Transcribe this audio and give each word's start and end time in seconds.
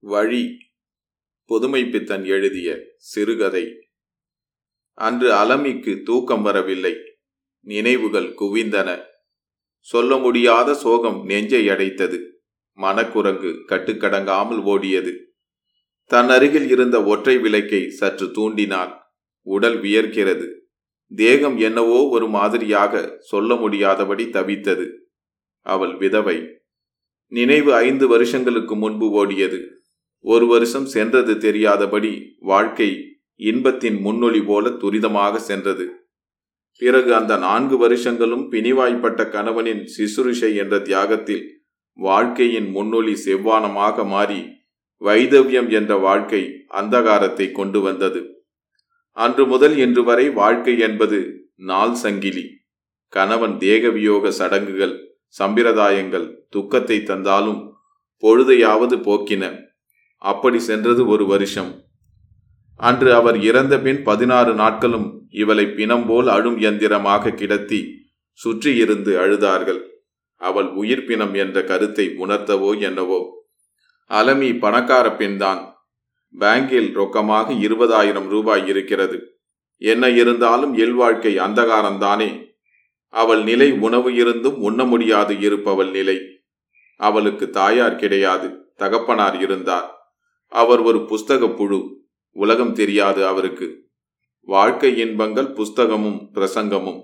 வழி 0.00 0.58
புதுமைப்பித்தன் 1.48 2.26
எழுதிய 2.26 2.78
சிறுகதை. 2.96 3.88
அன்று 4.92 5.32
அலமிக்கு 5.32 6.02
தூக்கம் 6.02 6.42
வரவில்லை. 6.42 6.96
நினைவுகள் 7.60 8.34
குவிந்தன. 8.34 9.04
சொல்ல 9.80 10.16
முடியாத 10.16 10.74
சோகம் 10.74 11.24
நெஞ்சை 11.24 11.68
அடைத்தது. 11.68 12.18
மனக்குரங்கு 12.72 13.64
கட்டுக்கடங்காமல் 13.66 14.62
ஓடியது. 14.62 15.16
தன் 16.04 16.28
அருகில் 16.28 16.70
இருந்த 16.70 17.04
ஒற்றை 17.04 17.38
விளக்கை 17.38 17.90
சற்று 17.90 18.26
தூண்டினான். 18.26 18.98
உடல் 19.42 19.80
வியர்க்கிறது. 19.80 20.58
தேகம் 21.16 21.58
என்னவோ 21.58 22.08
ஒரு 22.08 22.28
மாதிரியாக 22.28 23.16
சொல்ல 23.18 23.54
முடியாதபடி 23.54 24.24
தவித்தது. 24.24 24.90
அவள் 25.60 25.96
விதவை. 25.96 26.62
நினைவு 27.26 27.74
ஐந்து 27.74 28.08
வருஷங்களுக்கு 28.08 28.76
முன்பு 28.76 29.26
ஓடியது. 29.26 29.76
ஒரு 30.28 30.46
வருஷம் 30.46 30.86
சென்றது 30.86 31.34
தெரியாதபடி 31.36 32.10
வாழ்க்கை 32.40 32.88
இன்பத்தின் 33.40 33.98
முன்னொளி 34.00 34.40
போல 34.44 34.68
துரிதமாக 34.82 35.34
சென்றது. 35.40 35.84
பிறகு 36.82 37.14
அந்த 37.14 37.36
நான்கு 37.36 37.76
வருஷங்களும் 37.78 38.44
பிணிவாய்ப்பட்ட 38.50 39.28
கணவனின் 39.28 39.82
சிசுருஷை 39.94 40.50
என்ற 40.54 40.74
தியாகத்தில் 40.80 41.44
வாழ்க்கையின் 41.98 42.68
முன்னொளி 42.74 43.14
செவ்வானமாக 43.16 44.04
மாறி 44.04 44.40
வைதவியம் 45.02 45.68
என்ற 45.70 45.92
வாழ்க்கை 45.96 46.42
அந்தகாரத்தை 46.74 47.46
கொண்டு 47.52 47.80
வந்தது. 47.80 48.20
அன்று 49.16 49.44
முதல் 49.46 49.76
இன்று 49.78 50.02
வரை 50.04 50.26
வாழ்க்கை 50.30 50.74
என்பது 50.78 51.18
நாள் 51.70 51.94
சங்கிலி. 51.94 52.44
கணவன் 53.12 53.56
தேகவியோக 53.58 54.28
சடங்குகள் 54.30 54.94
சம்பிரதாயங்கள் 55.38 56.26
துக்கத்தை 56.50 56.98
தந்தாலும் 57.02 57.60
பொழுதையாவது 58.22 58.96
போக்கின. 58.98 59.44
அப்படி 60.18 60.58
சென்றது 60.58 61.06
ஒரு 61.06 61.26
வருஷம். 61.26 61.82
அன்று 62.76 63.14
அவர் 63.14 63.40
இறந்த 63.40 63.78
பின் 63.78 64.02
பதினாறு 64.02 64.54
நாட்களும் 64.54 65.26
இவளை 65.30 65.66
பிணம் 65.66 66.06
போல் 66.06 66.28
அழும் 66.28 66.58
எந்திரமாக 66.58 67.34
கிடத்தி 67.34 67.94
சுற்றியிருந்து 68.44 69.12
அழுதார்கள். 69.18 69.80
அவள் 70.36 70.66
உயிர் 70.66 71.04
பிணம் 71.04 71.34
என்ற 71.34 71.64
கருத்தை 71.64 72.14
உணர்த்தவோ 72.18 72.80
என்னவோ. 72.80 73.46
அலமி 74.08 74.58
பணக்கார 74.58 75.12
பெண்தான். 75.12 75.74
பேங்கில் 76.38 76.94
ரொக்கமாக 76.94 77.52
இருபதாயிரம் 77.60 78.28
ரூபாய் 78.28 78.66
இருக்கிறது. 78.66 79.40
என்ன 79.76 80.10
இருந்தாலும் 80.10 80.74
இல்வாழ்க்கை 80.74 81.38
அந்தகாரம்தானே. 81.38 82.46
அவள் 83.08 83.42
நிலை 83.42 83.72
உணவு 83.72 84.14
இருந்தும் 84.14 84.60
உண்ண 84.60 84.84
முடியாது 84.84 85.40
இருப்பவள் 85.40 85.90
நிலை. 85.90 86.18
அவளுக்கு 86.96 87.50
தாயார் 87.50 87.96
கிடையாது 87.96 88.72
தகப்பனார் 88.76 89.40
இருந்தார். 89.40 89.97
அவர் 90.48 90.80
ஒரு 90.80 90.98
புஸ்தக 90.98 91.56
புழு 91.56 92.06
உலகம் 92.30 92.72
தெரியாது 92.72 93.26
அவருக்கு. 93.26 93.86
வாழ்க்கை 94.40 94.98
இன்பங்கள் 94.98 95.52
புஸ்தகமும் 95.52 96.28
பிரசங்கமும். 96.34 97.02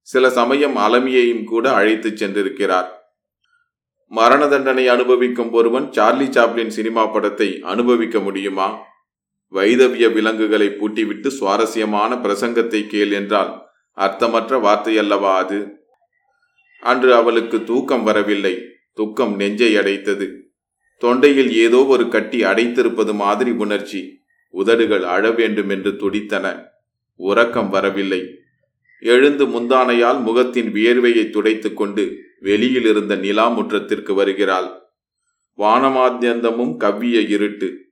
சில 0.00 0.30
சமயம் 0.30 0.76
அலமியையும் 0.76 1.44
கூட 1.44 1.72
அழைத்துச் 1.72 2.24
சென்றிருக்கிறார். 2.24 2.88
மரண 4.06 4.48
தண்டனை 4.48 4.88
அனுபவிக்கும் 4.88 5.52
ஒருவன் 5.52 5.92
சார்லி 5.92 6.26
சாப்ளின் 6.26 6.68
சினிமா 6.68 7.06
படத்தை 7.06 7.60
அனுபவிக்க 7.62 8.20
முடியுமா? 8.20 8.78
வைதவிய 9.48 10.08
விலங்குகளை 10.08 10.66
பூட்டிவிட்டு 10.66 11.26
சுவாரஸ்யமான 11.26 12.14
பிரசங்கத்தை 12.14 12.86
கேள் 12.86 13.10
என்றால் 13.10 13.66
அர்த்தமற்ற 13.96 14.58
வார்த்தையல்லவா 14.58 15.36
அது? 15.36 15.86
அன்று 16.80 17.14
அவளுக்கு 17.14 17.64
தூக்கம் 17.64 18.02
வரவில்லை. 18.02 18.58
துக்கம் 18.92 19.34
நெஞ்சை 19.34 19.76
அடைத்தது. 19.76 20.47
தொண்டையில் 21.00 21.50
ஏதோ 21.50 21.84
ஒரு 21.84 22.08
கட்டி 22.08 22.42
அடைத்திருப்பது 22.42 23.14
மாதிரி 23.14 23.50
உணர்ச்சி. 23.50 24.20
உதடுகள் 24.50 25.02
அழ 25.02 25.30
வேண்டும் 25.30 25.68
என்று 25.68 25.96
துடித்தன. 25.96 26.64
உறக்கம் 27.14 27.70
வரவில்லை. 27.70 28.38
எழுந்து 29.00 29.46
முந்தானையால் 29.46 30.20
முகத்தின் 30.20 30.72
வியர்வையை 30.72 31.30
துடைத்துக் 31.30 31.76
கொண்டு 31.76 32.18
வெளியில் 32.40 32.84
இருந்த 32.84 33.16
நிலா 33.16 33.58
முற்றத்திற்கு 33.58 34.14
வருகிறாள். 34.14 34.82
வானமாத்தியந்தமும் 35.58 36.76
கவ்விய 36.76 37.20
இருட்டு. 37.28 37.86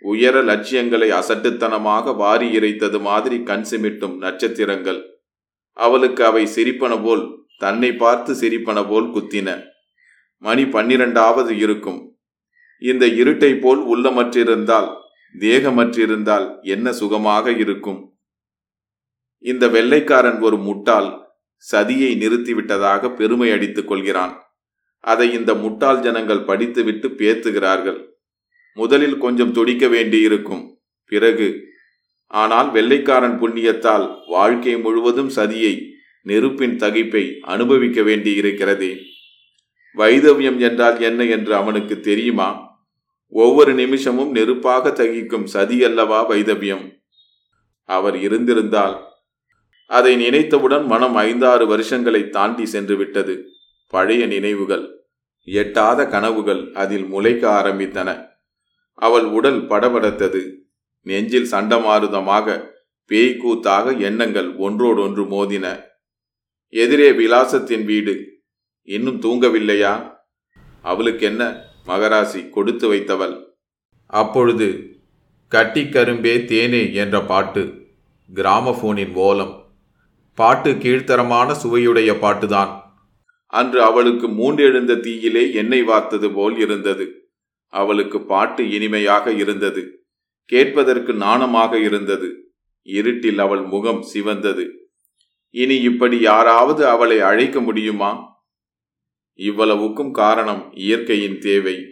உயர 0.00 0.42
லட்சியங்களை 0.42 1.10
அசட்டுத்தனமாக 1.10 2.16
வாரி 2.16 2.58
இறைத்தது 2.58 3.00
மாதிரி 3.00 3.42
கண் 3.42 3.64
சிமிட்டும் 3.70 4.16
நட்சத்திரங்கள். 4.16 5.04
அவளுக்கு 5.72 6.24
அவை 6.24 6.46
சிரிப்பன 6.46 6.96
போல் 6.96 7.46
தன்னை 7.58 7.92
பார்த்து 7.92 8.34
சிரிப்பன 8.34 8.84
போல் 8.84 9.10
குத்தின. 9.10 9.62
மணி 10.38 10.64
பன்னிரண்டாவது 10.64 11.58
இருக்கும். 11.58 12.09
இந்த 12.82 13.06
இருட்டை 13.06 13.60
போல் 13.60 13.78
உள்ளமற்றிருந்தால் 13.78 14.98
தேகமற்றிருந்தால் 15.38 16.62
என்ன 16.62 16.92
சுகமாக 16.92 17.52
இருக்கும்? 17.52 18.18
இந்த 19.38 19.68
வெள்ளைக்காரன் 19.68 20.40
ஒரு 20.40 20.56
முட்டாள் 20.56 21.36
சதியை 21.72 22.10
நிறுத்திவிட்டதாக 22.16 23.14
பெருமை 23.14 23.50
அடித்துக் 23.50 23.88
கொள்கிறான். 23.88 24.34
அதை 25.00 25.32
இந்த 25.32 25.54
முட்டாள் 25.54 26.00
ஜனங்கள் 26.00 26.44
படித்துவிட்டு 26.44 27.08
பேத்துகிறார்கள். 27.08 28.00
முதலில் 28.74 29.18
கொஞ்சம் 29.18 29.52
துடிக்க 29.52 29.88
வேண்டியிருக்கும். 29.88 30.78
பிறகு 31.04 31.68
ஆனால் 32.26 32.70
வெள்ளைக்காரன் 32.70 33.40
புண்ணியத்தால் 33.40 34.18
வாழ்க்கை 34.26 34.76
முழுவதும் 34.76 35.30
சதியை 35.36 35.88
நெருப்பின் 36.22 36.76
தகிப்பை 36.76 37.38
அனுபவிக்க 37.40 38.00
வேண்டியிருக்கிறதே. 38.00 38.96
வைதவியம் 39.96 40.58
என்றால் 40.58 41.00
என்ன 41.00 41.24
என்று 41.24 41.54
அவனுக்கு 41.54 42.00
தெரியுமா? 42.00 42.69
ஒவ்வொரு 43.30 43.74
நிமிஷமும் 43.74 44.34
நெருப்பாக 44.34 44.88
தகிக்கும் 44.88 45.46
சதியல்லவா 45.52 46.26
வைதவியம். 46.26 46.92
அவர் 47.84 48.16
இருந்திருந்தால் 48.16 49.08
அதை 49.86 50.16
நினைத்தவுடன் 50.16 50.86
மனம் 50.86 51.14
ஐந்தாறு 51.14 51.66
வருஷங்களை 51.66 52.28
தாண்டி 52.28 52.66
சென்று 52.66 52.96
விட்டது 52.96 53.44
பழைய 53.88 54.26
நினைவுகள் 54.26 55.04
எட்டாத 55.44 56.06
கனவுகள் 56.06 56.72
அதில் 56.72 57.04
முளைக்க 57.04 57.50
ஆரம்பித்தன. 57.50 58.26
அவள் 58.94 59.24
உடல் 59.24 59.66
படபடத்தது. 59.66 60.54
நெஞ்சில் 61.00 61.50
சண்டமாருதமாக 61.50 62.66
பேய்கூத்தாக 63.08 64.00
எண்ணங்கள் 64.00 64.56
ஒன்றோடொன்று 64.56 65.22
மோதின. 65.24 65.82
எதிரே 66.68 67.12
விலாசத்தின் 67.12 67.84
வீடு. 67.84 68.42
இன்னும் 68.82 69.20
தூங்கவில்லையா? 69.20 70.12
அவளுக்கென்ன? 70.82 71.68
மகராசி 71.86 72.48
கொடுத்து 72.48 72.92
வைத்தவள். 72.92 73.44
அப்பொழுது 74.06 74.96
கட்டிக்கரும்பே 75.50 76.44
தேனே 76.44 76.94
என்ற 76.94 77.20
பாட்டு 77.20 77.86
கிராமபோனின் 78.34 79.14
ஓலம். 79.14 79.72
பாட்டு 80.34 80.72
கீழ்த்தரமான 80.72 81.56
சுவையுடைய 81.62 82.18
பாட்டுதான். 82.18 82.82
அன்று 83.46 83.82
அவளுக்கு 83.82 84.28
மூண்டெழுந்த 84.28 85.00
தீயிலே 85.00 85.52
எண்ணெய் 85.52 85.82
வார்த்தது 85.82 86.34
போல் 86.34 86.58
இருந்தது. 86.58 87.30
அவளுக்கு 87.66 88.20
பாட்டு 88.20 88.70
இனிமையாக 88.70 89.32
இருந்தது. 89.32 90.04
கேட்பதற்கு 90.44 91.12
நாணமாக 91.12 91.74
இருந்தது. 91.74 92.52
இருட்டில் 92.82 93.38
அவள் 93.38 93.62
முகம் 93.62 94.02
சிவந்தது. 94.02 94.66
இனி 95.50 95.76
இப்படி 95.80 96.20
யாராவது 96.20 96.88
அவளை 96.88 97.20
அழைக்க 97.20 97.60
முடியுமா? 97.60 98.29
இவ்வளவுக்கும் 99.40 100.12
காரணம் 100.12 100.72
இயற்கையின் 100.74 101.38
தேவை. 101.38 101.86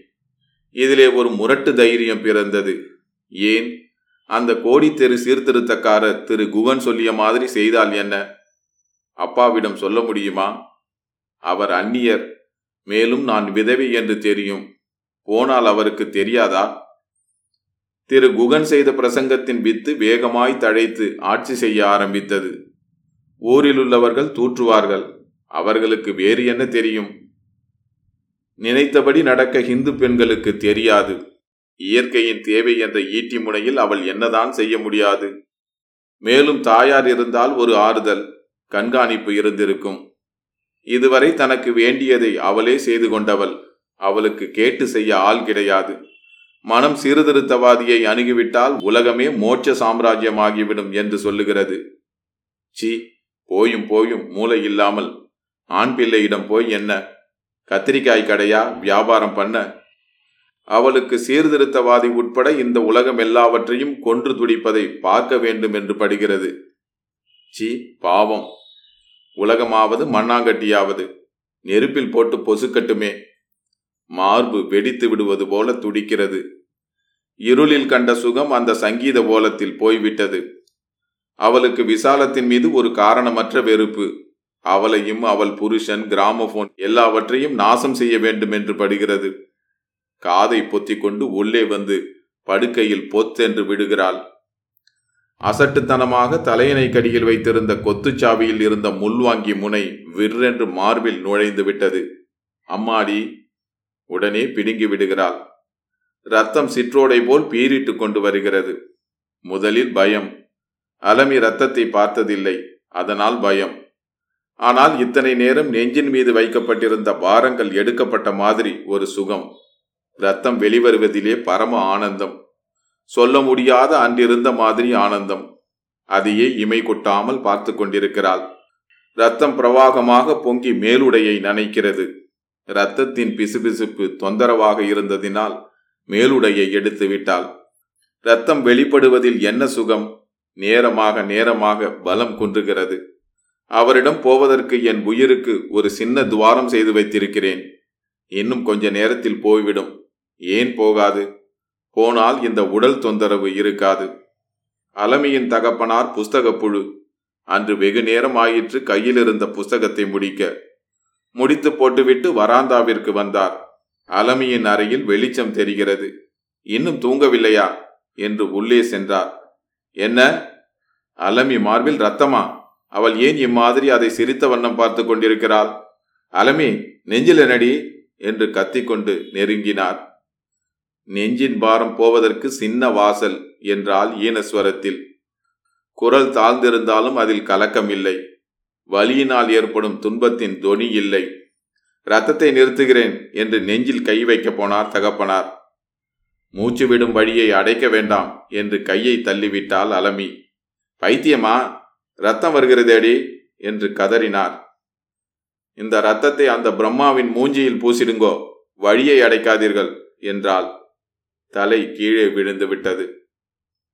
இதிலே 0.71 1.07
ஒரு 1.07 1.31
முரட்டு 1.31 1.75
தைரியம் 1.75 2.23
பிறந்தது. 2.23 2.87
ஏன்? 3.31 3.91
அந்த 4.27 4.55
கோடி 4.55 4.95
தெரு 4.95 5.15
சீர்திருத்தக்காரர் 5.15 6.25
திரு 6.25 6.49
குகன் 6.49 6.79
சொல்லிய 6.79 7.13
மாதிரி 7.13 7.47
செய்தால் 7.47 7.93
என்ன? 7.93 8.29
அப்பாவிடம் 9.13 9.77
சொல்ல 9.77 10.01
முடியுமா? 10.01 10.63
அவர் 11.37 11.71
அந்நியர். 11.71 12.33
மேலும் 12.83 13.25
நான் 13.25 13.53
விதவி 13.53 13.93
என்று 13.93 14.19
தெரியும். 14.19 14.77
போனால் 15.23 15.67
அவருக்கு 15.67 16.11
தெரியாதா? 16.11 16.83
திரு 18.05 18.35
குகன் 18.35 18.65
செய்த 18.65 18.93
பிரசங்கத்தின் 18.93 19.61
வித்து 19.61 19.97
வேகமாய் 19.97 20.55
தழைத்து 20.55 21.15
ஆட்சி 21.19 21.55
செய்ய 21.55 21.87
ஆரம்பித்தது. 21.87 22.73
ஊரில் 23.39 23.79
உள்ளவர்கள் 23.79 24.33
தூற்றுவார்கள். 24.33 25.17
அவர்களுக்கு 25.47 26.13
வேறு 26.13 26.45
என்ன 26.47 26.67
தெரியும்? 26.67 27.27
நினைத்தபடி 28.59 29.23
நடக்க 29.23 29.63
ஹிந்து 29.63 29.95
பெண்களுக்கு 29.95 30.57
தெரியாது. 30.57 31.15
இயற்கையின் 31.77 32.41
தேவை 32.41 32.79
என்ற 32.79 33.01
ஈட்டி 33.01 33.39
முனையில் 33.39 33.77
அவள் 33.77 34.07
என்னதான் 34.07 34.53
செய்ய 34.53 34.79
முடியாது. 34.79 35.29
மேலும் 36.23 36.61
தாயார் 36.61 37.09
இருந்தால் 37.09 37.53
ஒரு 37.55 37.77
ஆறுதல் 37.77 38.25
கண்காணிப்பு 38.67 39.35
இருந்திருக்கும். 39.35 40.13
இதுவரை 40.87 41.35
தனக்கு 41.35 41.73
வேண்டியதை 41.73 42.39
அவளே 42.39 42.79
செய்து 42.79 43.09
கொண்டவள். 43.09 43.55
அவளுக்கு 43.95 44.51
கேட்டு 44.51 44.87
செய்ய 44.87 45.19
ஆள் 45.19 45.45
கிடையாது. 45.45 45.95
மனம் 46.61 46.97
சீர்திருத்தவாதியை 47.03 47.99
அணுகிவிட்டால் 48.05 48.83
உலகமே 48.83 49.27
மோட்ச 49.27 49.75
சாம்ராஜ்யமாகிவிடும் 49.83 50.93
என்று 50.93 51.19
சொல்லுகிறது. 51.19 51.77
சி 52.71 52.91
போயும் 53.45 53.87
போயும் 53.87 54.27
மூளை 54.29 54.65
இல்லாமல். 54.65 55.11
ஆண் 55.71 55.95
பிள்ளையிடம் 55.95 56.47
போய் 56.47 56.69
என்ன? 56.71 57.17
கத்திரிக்காய் 57.71 58.27
கடையா 58.27 58.69
வியாபாரம் 58.69 59.35
பண்ண? 59.35 59.75
அவளுக்கு 60.65 61.17
சீர்திருத்தவாதி 61.17 62.09
உட்பட 62.09 62.53
இந்த 62.53 62.81
உலகம் 62.81 63.19
எல்லாவற்றையும் 63.19 64.01
கொன்று 64.01 64.33
துடிப்பதை 64.33 64.99
பார்க்க 64.99 65.39
வேண்டும் 65.39 65.73
என்று 65.73 65.97
படுகிறது. 65.97 66.77
சி 67.51 67.97
பாவம். 67.99 68.47
உலகமாவது 69.37 70.07
மண்ணாங்கட்டியாவது. 70.07 71.15
நெருப்பில் 71.61 72.11
போட்டு 72.11 72.37
பொசுக்கட்டுமே. 72.37 73.19
மார்பு 74.05 74.67
வெடித்து 74.69 75.09
விடுவது 75.09 75.49
போல 75.49 75.73
துடிக்கிறது. 75.73 76.67
இருளில் 77.35 77.87
கண்ட 77.87 78.15
சுகம் 78.15 78.51
அந்த 78.51 78.75
சங்கீத 78.75 79.25
ஓலத்தில் 79.25 79.77
போய்விட்டது. 79.77 80.65
அவளுக்கு 81.35 81.85
விசாலத்தின் 81.85 82.47
மீது 82.47 82.73
ஒரு 82.73 82.93
காரணமற்ற 82.93 83.63
வெறுப்பு. 83.63 84.28
அவளையும் 84.61 85.23
அவள் 85.23 85.53
புருஷன் 85.53 86.03
கிராமபோன் 86.03 86.75
எல்லாவற்றையும் 86.75 87.55
நாசம் 87.55 87.95
செய்ய 87.95 88.19
வேண்டும் 88.19 88.51
என்று 88.51 88.77
படுகிறது. 88.77 89.53
காதை 90.17 90.63
பொத்திக் 90.63 91.01
கொண்டு 91.01 91.31
உள்ளே 91.31 91.65
வந்து 91.65 92.13
படுக்கையில் 92.43 93.09
பொத்தென்று 93.09 93.65
விடுகிறாள். 93.65 94.27
அசட்டுத்தனமாக 95.43 96.41
தலையணை 96.41 96.89
கடியில் 96.89 97.25
வைத்திருந்த 97.25 97.75
கொத்துச்சாவியில் 97.75 98.61
இருந்த 98.61 98.89
முள்வாங்கி 98.89 99.59
முனை 99.59 100.05
விற்றென்று 100.17 100.73
மார்பில் 100.73 101.21
நுழைந்து 101.21 101.65
விட்டது. 101.65 102.29
அம்மாடி 102.69 103.35
உடனே 104.05 104.47
பிடுங்கி 104.47 104.87
விடுகிறாள். 104.87 105.47
ரத்தம் 106.23 106.69
சிற்றோடை 106.69 107.27
போல் 107.27 107.43
பீறிட்டு 107.43 107.97
கொண்டு 107.97 108.21
வருகிறது. 108.21 108.97
முதலில் 109.41 109.93
பயம். 109.93 110.47
அலமி 111.03 111.39
ரத்தத்தை 111.39 111.87
பார்த்ததில்லை. 111.87 112.59
அதனால் 112.89 113.41
பயம். 113.41 113.88
ஆனால் 114.61 114.99
இத்தனை 114.99 115.35
நேரம் 115.35 115.69
நெஞ்சின் 115.69 116.09
மீது 116.09 116.33
வைக்கப்பட்டிருந்த 116.33 117.15
பாரங்கள் 117.15 117.71
எடுக்கப்பட்ட 117.73 118.33
மாதிரி 118.33 118.81
ஒரு 118.87 119.07
சுகம். 119.07 119.51
ரத்தம் 120.13 120.61
வெளிவருவதிலே 120.61 121.43
பரம 121.43 121.81
ஆனந்தம். 121.81 122.47
சொல்ல 123.05 123.41
முடியாத 123.41 123.99
அன்றிருந்த 123.99 124.53
மாதிரி 124.53 124.95
ஆனந்தம். 124.95 125.61
அதையே 126.05 126.55
இமை 126.55 126.83
கொட்டாமல் 126.83 127.41
பார்த்து 127.41 127.75
கொண்டிருக்கிறாள். 127.75 128.43
ரத்தம் 129.13 129.59
பிரவாகமாக 129.59 130.43
பொங்கி 130.43 130.71
மேலுடையை 130.71 131.37
நனைக்கிறது. 131.41 132.07
ரத்தத்தின் 132.69 133.33
பிசுபிசுப்பு 133.37 134.17
தொந்தரவாக 134.17 134.83
இருந்ததினால் 134.83 135.55
மேலுடையை 136.09 136.71
எடுத்து 136.71 137.07
விட்டாள். 137.07 137.47
ரத்தம் 138.21 138.67
வெளிப்படுவதில் 138.67 139.41
என்ன 139.41 139.67
சுகம்? 139.67 140.07
நேரமாக 140.53 141.23
நேரமாக 141.23 141.91
பலம் 141.91 142.37
குன்றுகிறது. 142.39 143.18
அவரிடம் 143.69 144.21
போவதற்கு 144.21 144.85
என் 144.85 145.05
உயிருக்கு 145.05 145.67
ஒரு 145.71 145.91
சின்ன 145.91 146.25
துவாரம் 146.25 146.69
செய்து 146.69 146.93
வைத்திருக்கிறேன். 146.93 147.79
இன்னும் 148.27 148.65
கொஞ்ச 148.65 148.91
நேரத்தில் 148.91 149.41
போய்விடும். 149.41 150.09
ஏன் 150.37 150.75
போகாது? 150.75 151.37
போனால் 151.91 152.43
இந்த 152.43 152.67
உடல் 152.67 152.99
தொந்தரவு 152.99 153.55
இருக்காது. 153.55 154.21
அலமியின் 154.95 155.47
தகப்பனார் 155.47 156.13
புஸ்தகப் 156.13 156.61
புழு 156.61 157.07
அன்று 157.43 157.77
வெகு 157.77 158.03
நேரம் 158.03 158.37
ஆயிற்று 158.37 158.83
கையில் 158.83 159.17
இருந்த 159.17 159.47
புஸ்தகத்தை 159.47 160.07
முடிக்க. 160.07 160.61
முடித்து 161.31 161.73
போட்டுவிட்டு 161.73 162.33
வராந்தாவிற்கு 162.33 163.13
வந்தார். 163.13 163.67
அலமியின் 164.09 164.65
அறையில் 164.65 165.05
வெளிச்சம் 165.05 165.53
தெரிகிறது. 165.53 166.33
இன்னும் 166.63 166.99
தூங்கவில்லையா? 166.99 167.75
என்று 168.15 168.53
உள்ளே 168.53 168.83
சென்றார். 168.83 169.61
என்ன? 169.91 170.49
அலமி 171.19 171.61
மார்பில் 171.61 172.01
ரத்தமா? 172.01 172.58
அவள் 172.89 173.17
ஏன் 173.17 173.37
இம்மாதிரி 173.37 173.91
அதை 173.91 174.09
சிரித்த 174.09 174.49
வண்ணம் 174.49 174.75
பார்த்து 174.75 175.05
கொண்டிருக்கிறாள்? 175.05 175.71
அலமி 176.33 176.85
நெஞ்சில் 177.03 177.47
நடி 177.47 177.91
என்று 178.17 178.51
கத்திக்கொண்டு 178.51 179.29
நெருங்கினார். 179.33 179.99
நெஞ்சின் 181.03 181.59
பாரம் 181.59 181.97
போவதற்கு 181.97 182.51
சின்ன 182.51 182.89
வாசல் 182.89 183.57
என்றால் 183.61 184.17
ஈனஸ்வரத்தில். 184.17 184.99
குரல் 185.93 186.29
தாழ்ந்திருந்தாலும் 186.29 187.15
அதில் 187.15 187.43
கலக்கம் 187.43 187.89
இல்லை 187.89 188.17
வலியினால் 188.91 189.49
ஏற்படும் 189.49 189.99
துன்பத்தின் 189.99 190.61
தொனி 190.61 190.89
இல்லை. 190.91 191.25
ரத்தத்தை 192.03 192.53
நிறுத்துகிறேன் 192.53 193.33
என்று 193.33 193.61
நெஞ்சில் 193.61 194.03
கை 194.03 194.25
வைக்கப் 194.25 194.61
போனார் 194.61 194.89
தகப்பனார். 194.89 195.49
மூச்சு 196.51 196.87
விடும் 196.87 197.13
வழியை 197.13 197.51
அடைக்க 197.51 197.89
வேண்டாம் 197.89 198.45
என்று 198.49 198.83
கையை 198.83 199.17
தள்ளிவிட்டால் 199.17 199.91
அலமி. 199.91 200.29
பைத்தியமா? 201.03 201.57
ரத்தம் 202.19 202.55
வருகிறதேடி 202.55 203.31
என்று 203.57 203.89
கதறினார். 203.89 204.55
இந்த 205.75 206.01
ரத்தத்தை 206.01 206.47
அந்த 206.47 206.71
பிரம்மாவின் 206.71 207.31
மூஞ்சியில் 207.35 207.81
பூசிடுங்கோ 207.83 208.47
வழியை 208.75 209.21
அடைக்காதீர்கள் 209.21 209.91
என்றால் 210.21 210.69
தலை 211.55 211.93
கீழே 211.93 212.27
விழுந்து 212.29 212.67
விட்டது. 212.67 213.18